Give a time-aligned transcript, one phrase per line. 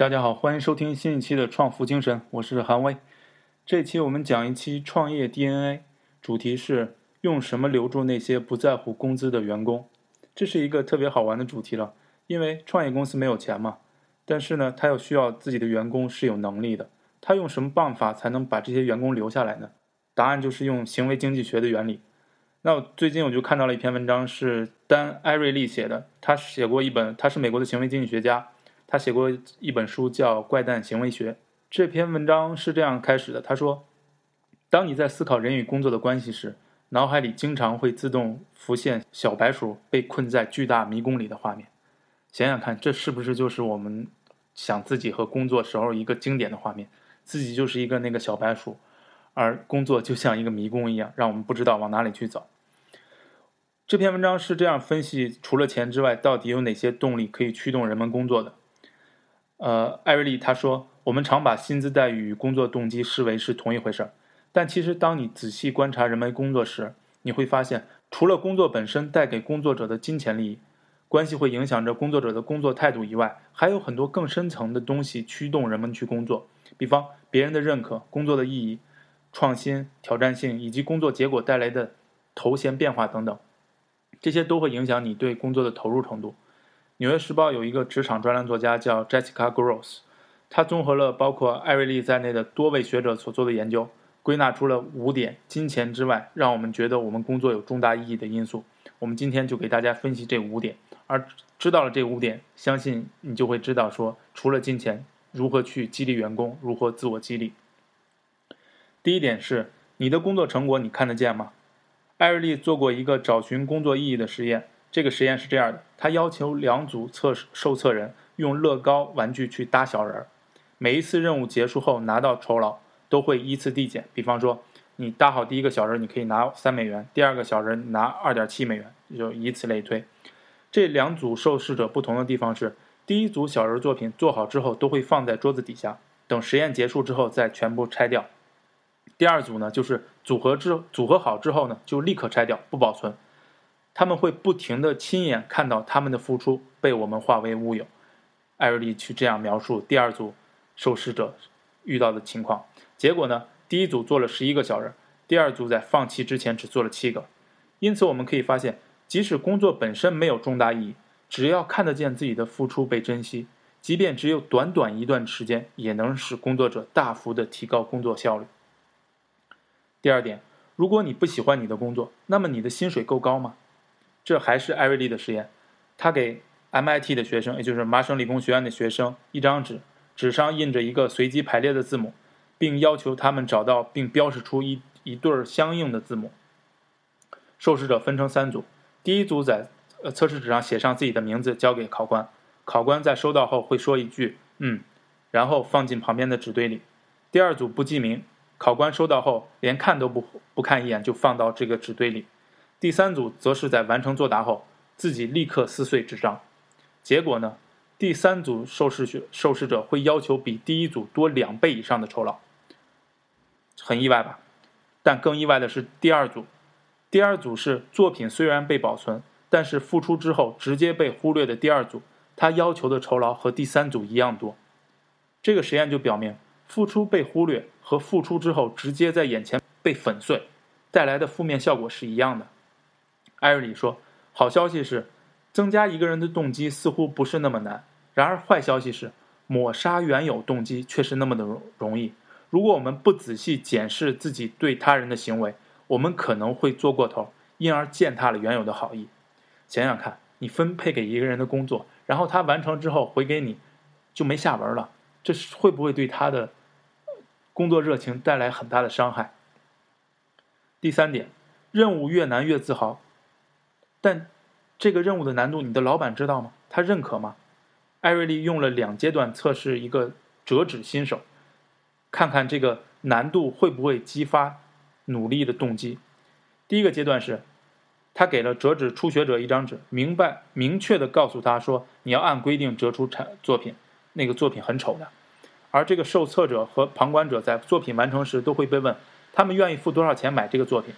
[0.00, 2.96] 大家好，欢迎收听新一期的《创富精神》，我是韩威。
[3.66, 5.82] 这期我们讲一期创业 DNA，
[6.22, 9.90] 主题是用什么留住那些不在乎工资的员工。
[10.34, 11.92] 这是一个特别好玩的主题了，
[12.28, 13.76] 因为创业公司没有钱嘛，
[14.24, 16.88] 但是呢，他又需要自己的员工是有能力的。
[17.20, 19.72] 他用什么办法才能把这些员工留下来呢？
[20.14, 22.00] 答案就是用行为经济学的原理。
[22.62, 28.48] 那我最近我就看到了一篇文章，是丹·艾瑞利写的，他写过一本，他是美国的行为经济学家。
[28.90, 29.30] 他写过
[29.60, 31.32] 一本书叫《怪诞行为学》。
[31.70, 33.86] 这篇文章是这样开始的：他说，
[34.68, 36.56] 当你在思考人与工作的关系时，
[36.88, 41.68] 脑海里经常会自动浮现小白鼠被困在巨大迷宫里的画面。
[42.32, 44.08] 想想看，这是不是就是我们
[44.54, 46.88] 想自己和工作时候一个经典的画面？
[47.22, 48.76] 自己就是一个那个小白鼠，
[49.34, 52.48] 而工作就像一个迷宫一样，让我们不知道往哪里去走。
[53.86, 58.54] 这篇文章是这样分析：除了钱之外，到底有哪些动力可以驱动人们工作的？
[59.60, 64.12] 呃，艾瑞利他说，我们常把薪资待遇与工作动机视为是同一回事儿，
[64.52, 70.58] 但其实当你仔细观察人们工作时，你会发现，除了工作本身带给工作者的金钱利益，
[71.08, 78.78] 关系会影响着工作者的工作态度以外，还有很多更深层的东西驱动人们去工作，比方别人的认可、工作的意义、
[79.30, 81.92] 创新、挑战性以及工作结果带来的
[82.34, 83.38] 头衔变化等等，
[84.22, 86.30] 这些都会影响你对工作的投入程度。
[87.00, 90.00] 《纽约时报》有一个职场专栏作家叫 Jessica Gross，
[90.50, 93.88] 他综合了包括艾瑞利在内的多位学者所做的研究，
[94.22, 98.64] 归纳出了五点金钱之外让我们觉得我们工作有重大意义的因素。
[98.98, 101.26] 我们今天就给大家分析这五点，而
[101.58, 107.54] 知道了这五点，相信你就会知道说，除了金钱，如何去激励员工，如何自我激励。
[109.02, 111.52] 第一点是你的工作成果你看得见吗？
[112.18, 114.68] 艾瑞利做过一个找寻工作意义的实验。
[114.92, 120.26] 这个实验是这样的：他要求两组测受测人用乐高玩具去搭小人儿，
[120.78, 122.78] 每一次任务结束后拿到酬劳
[123.08, 124.04] 都会依次递减。
[124.12, 124.62] 比方说，
[124.96, 130.04] 你搭好第一个小人，你可以拿三美元；第二个小人拿二点七美元，就以此类推。
[130.72, 138.22] 这两组受试者不同的地方是：第一组小人作品做好之后都会放在桌子底下，等实验结束之后再全部拆掉；
[139.16, 143.14] 第二组呢，就是组合之组合好之后呢，就立刻拆掉，不保存。
[143.92, 147.86] 他们会不停地亲眼看到他们的付出被我们化为乌有。
[148.56, 150.34] 艾瑞利去这样描述第二组
[150.76, 151.34] 受试者
[151.84, 152.64] 遇到的情况。
[152.96, 154.92] 结果呢，第一组做了十一个小人，
[155.26, 157.26] 第二组在放弃之前只做了七个。
[157.78, 160.94] 因此，我们可以发现，即使工作本身没有重大意义，
[161.28, 163.46] 只要看得见自己的付出被珍惜，
[163.80, 168.44] 即便只有短短一段时间，也能使工作者大幅地提高工作效率。
[170.02, 170.42] 第二点，
[170.76, 173.54] 如果你不喜欢你的工作，那么你的薪水够高吗？
[174.24, 175.50] 这还是艾瑞利的实验，
[175.96, 179.80] 他给 MIT 的学生，也就是麻省理工学院的学生一张纸，
[180.14, 182.12] 纸上印着一个随机排列的字母，
[182.58, 186.30] 并要求他们找到并标示出一一对相应的字母。
[187.58, 188.64] 受试者分成三组，
[189.02, 189.68] 第一组在
[190.02, 192.28] 呃测试纸上写上自己的名字，交给考官，
[192.64, 194.80] 考官在收到后会说一句“嗯”，
[195.30, 196.82] 然后放进旁边的纸堆里。
[197.32, 198.22] 第二组不记名，
[198.58, 202.26] 考官收到后连看都不不看一眼就放到这个纸堆里。
[202.80, 204.64] 第三组则是在完成作答后，
[204.96, 206.40] 自己立刻撕碎纸张。
[207.02, 207.58] 结果呢？
[207.98, 212.38] 第三组受试学受试者会要求比第一组多两倍以上的酬劳。
[213.78, 214.38] 很意外吧？
[215.02, 216.46] 但更意外的是第二组。
[217.10, 222.00] 第二组是作品虽然被保存，但是付出之后直接被忽略的第二组，
[222.34, 224.56] 他要求的酬劳和第三组一样多。
[225.42, 226.34] 这个实验就表明，
[226.66, 230.44] 付出被忽略和付出之后直接在眼前被粉碎，
[230.90, 232.46] 带来的负面效果是一样的。
[233.40, 234.00] 艾瑞里说
[234.32, 235.08] ：“好消息是，
[235.52, 237.84] 增加一个人的动机似乎不是那么难。
[238.14, 239.12] 然而，坏消息是，
[239.46, 242.12] 抹杀原有动机却是那么的容容易。
[242.50, 245.54] 如果我们不仔细检视自己对他人的行为，
[245.86, 249.08] 我们可能会做过头，因而践踏了原有的好意。
[249.66, 253.58] 想想看，你分配给一个人的工作，然后他完成之后回给你，
[254.12, 254.90] 就没下文了。
[255.22, 256.50] 这是会不会对他的
[257.54, 259.32] 工作热情带来很大的伤害？
[260.80, 261.30] 第三点，
[261.70, 263.00] 任务越难越自豪。”
[264.00, 264.28] 但
[264.78, 266.52] 这个任务的难度，你的老板知道吗？
[266.70, 267.36] 他认可吗？
[268.00, 270.12] 艾瑞利用了两阶段测试一个
[270.46, 271.20] 折纸新手，
[272.10, 274.60] 看看这个难度会不会激发
[275.04, 275.98] 努力的动机。
[276.66, 277.42] 第一个阶段是，
[278.14, 283.74] 他给了折纸初学者一张纸，明白明确的告诉他说，你要按规定折出产作品，
[284.14, 285.08] 那个作品很丑的。
[285.70, 288.96] 而这个受测者和旁观者在作品完成时都会被问，
[289.34, 290.94] 他们愿意付多少钱买这个作品。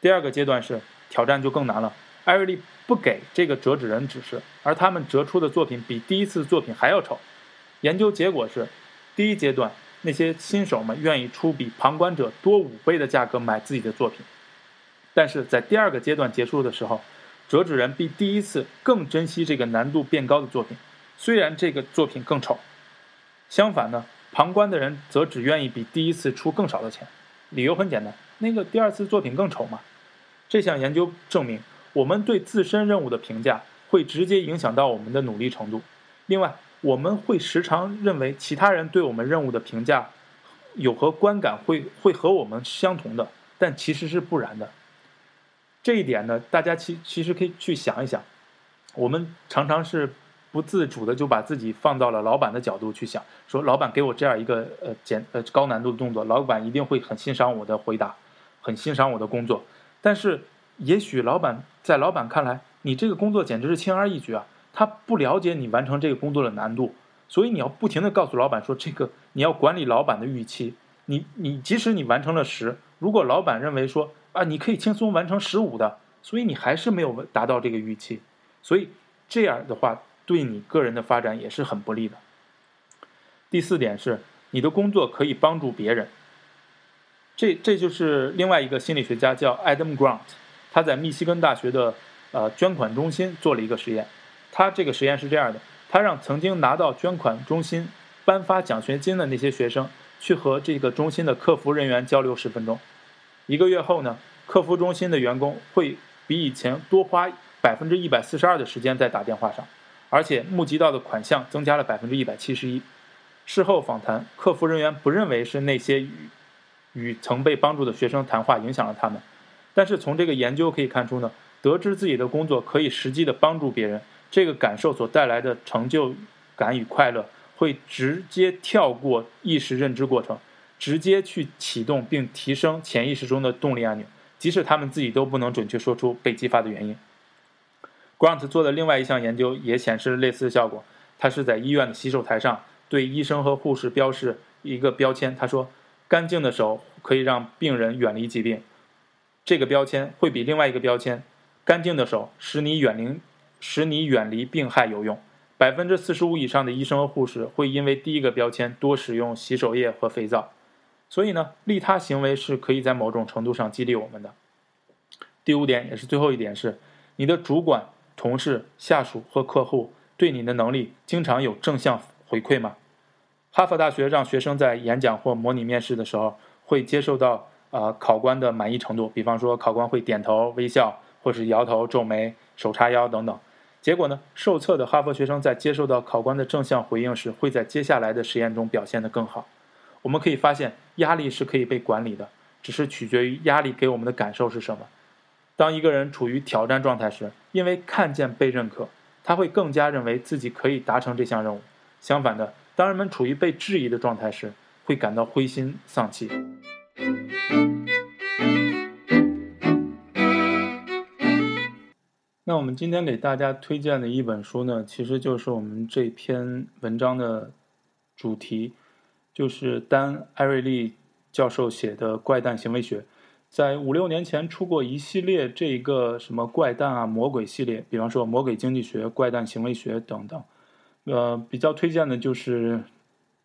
[0.00, 0.80] 第二个阶段是。
[1.10, 1.92] 挑战就更难了。
[2.24, 7.18] 艾瑞利不给这个折纸人指示，而他们折出的作品比第一次作品还要丑。
[7.82, 8.68] 研究结果是，
[9.16, 9.72] 第一阶段
[10.02, 14.20] 那些新手们愿意出比旁观者多五倍的价格买自己的作品，
[15.12, 17.00] 但是在第二个阶段结束的时候，
[17.48, 20.76] 折纸人比第一次更珍惜这个难度变高的作品，
[21.16, 22.58] 虽然这个作品更丑。
[23.48, 27.08] 相反呢，旁观的人则只愿意比第一次出更少的钱，
[27.48, 29.80] 理由很简单，那个第二次作品更丑嘛。
[30.50, 31.60] 这项研究证明，
[31.94, 35.80] 我们对自身任务的评价会直接影响到我们的努力程度。
[36.26, 40.10] 另外，我们会时常认为其他人对我们任务的评价
[40.74, 44.70] 有何观感会会和我们相同的，但其实是不然的。
[45.82, 48.22] 这一点呢，大家其其实可以去想一想，
[48.94, 50.12] 我们常常是。
[50.52, 58.16] 不自主的就把自己放到了老板的角度去想，说老板给我这样一个呃简呃高难度的动作，老板一定会很欣赏我的回答，
[58.60, 59.64] 很欣赏我的工作。
[60.00, 60.44] 但是
[60.78, 66.94] 也许老板在老板看来，你这个工作简直是轻而易举啊，他不了解你完成这个工作的难度，
[67.28, 70.74] 所以你要不停的告诉老板说，这个你要管理老板的预期。
[71.06, 78.20] 你你即使你完成了十，如果老板认为说啊你可以轻松完成十五的，所以你还是没有达到这个预期，
[78.62, 78.88] 所以
[79.28, 80.02] 这样的话。
[80.26, 82.16] 对你个人的发展也是很不利的。
[83.50, 84.20] 第四点是，
[84.52, 86.06] 你的工作可以帮助别人。
[87.40, 90.18] 这这就是另外一个心理学家叫 Adam Grant，
[90.70, 91.94] 他在密西根大学的
[92.32, 94.06] 呃捐款中心做了一个实验。
[94.52, 95.58] 他这个实验是这样的：
[95.88, 97.88] 他让曾经拿到捐款中心
[98.26, 99.88] 颁发奖学金的那些学生
[100.20, 102.78] 去和这个中心的客服人员交流十分钟。
[103.46, 105.96] 一个月后呢，客服中心的员工会
[106.26, 107.26] 比以前多花
[107.62, 109.66] 百分之一百四十二的时间在打电话上。
[110.10, 112.82] 而且募集到的款项增加了百分之一百七十一。
[113.46, 116.06] 事后访谈，客服人员不认为是那些
[116.94, 119.20] 与曾被帮助的学生谈话影响了他们。
[119.74, 121.30] 但是从这个研究可以看出呢，
[121.62, 124.00] 得知自己的工作可以实际的帮助别人，
[124.30, 126.14] 这个感受所带来的成就
[126.56, 127.24] 感与快乐，
[127.56, 130.38] 会直接跳过意识认知过程，
[130.78, 134.06] 直接去启动并提升潜意识中的动力按钮，
[134.38, 136.96] 即使他们自己都不能准确说出被激发的原因。
[138.18, 140.84] Grant 做的另外一项研究也显示了类似的效果。
[141.18, 145.70] 他是在医院的洗手台上对医生和护士标示一个标签，他说
[146.10, 148.60] ：“干净的手可以让病人远离疾病。”
[149.46, 151.22] 这个标签会比另外一个标签
[151.64, 153.20] “干净的手使你远离
[153.60, 155.18] 使你远离病害”有用。
[155.56, 160.52] 百分之四十五以上的医生和护士会因为第一个标签多使用洗手液和肥皂。
[161.08, 164.34] 所以呢，利他行为是可以在某种程度上激励我们的。
[165.44, 166.78] 第五点也是最后一点是，
[167.16, 167.86] 你的主管。
[168.16, 172.76] 同事、下属和客户对你的能力经常有正向回馈吗？
[173.52, 183.36] 哈佛大学让学生在演讲或模拟面试的时候会接受到呃考官的满意程度，比方说考官会点头微笑，或是摇头皱眉、手叉腰等等。
[183.82, 189.48] 结果呢，受测的哈佛学生在接受到考官的正向回应时，会在接下来的实验中表现得更好。
[190.02, 192.28] 我们可以发现，压力是可以被管理的，
[192.62, 194.86] 只是取决于压力给我们的感受是什么。
[195.56, 198.88] 当一个人处于挑战状态时，因为看见被认可，
[199.24, 201.60] 他会更加认为自己可以达成这项任务。
[202.00, 204.54] 相反的，当人们处于被质疑的状态时，
[204.86, 206.30] 会感到灰心丧气。
[212.44, 217.50] 那我们今天给大家推荐的一本书呢，其实就是我们这篇文章的
[218.16, 218.72] 主题，
[219.34, 220.94] 就是丹·艾瑞利
[221.30, 223.00] 教授写的《怪诞行为学》。
[223.50, 230.42] 在五六年前出过一系列这个什么怪诞啊魔鬼系列，比方说魔鬼经济学、怪诞行为学等等，
[231.04, 232.82] 呃，比较推荐的就是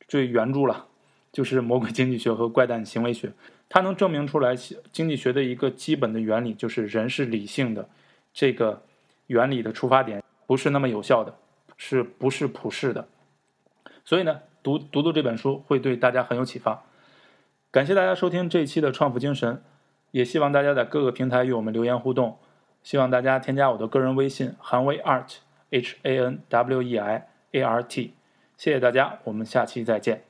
[0.07, 0.87] 最原著了，
[1.31, 3.31] 就是魔鬼经济学和怪诞行为学。
[3.67, 4.55] 它能证明出来
[4.91, 7.89] 经济学的一个基本的原理，就是人是理性的，
[8.33, 8.83] 这个
[9.27, 11.35] 原理的出发点不是那么有效的，
[11.77, 13.07] 是不是普世的？
[14.03, 16.83] 所以呢，读读读这本书会对大家很有启发。
[17.71, 19.63] 感谢大家收听这一期的创富精神。
[20.11, 22.37] 也希望大家在各个平台与我们留言互动，
[22.81, 25.39] 希望大家添加我的个人微信韩威 art
[25.71, 27.27] h a n w e i
[27.59, 28.13] a r t，
[28.57, 30.23] 谢谢大家，我们下期再见。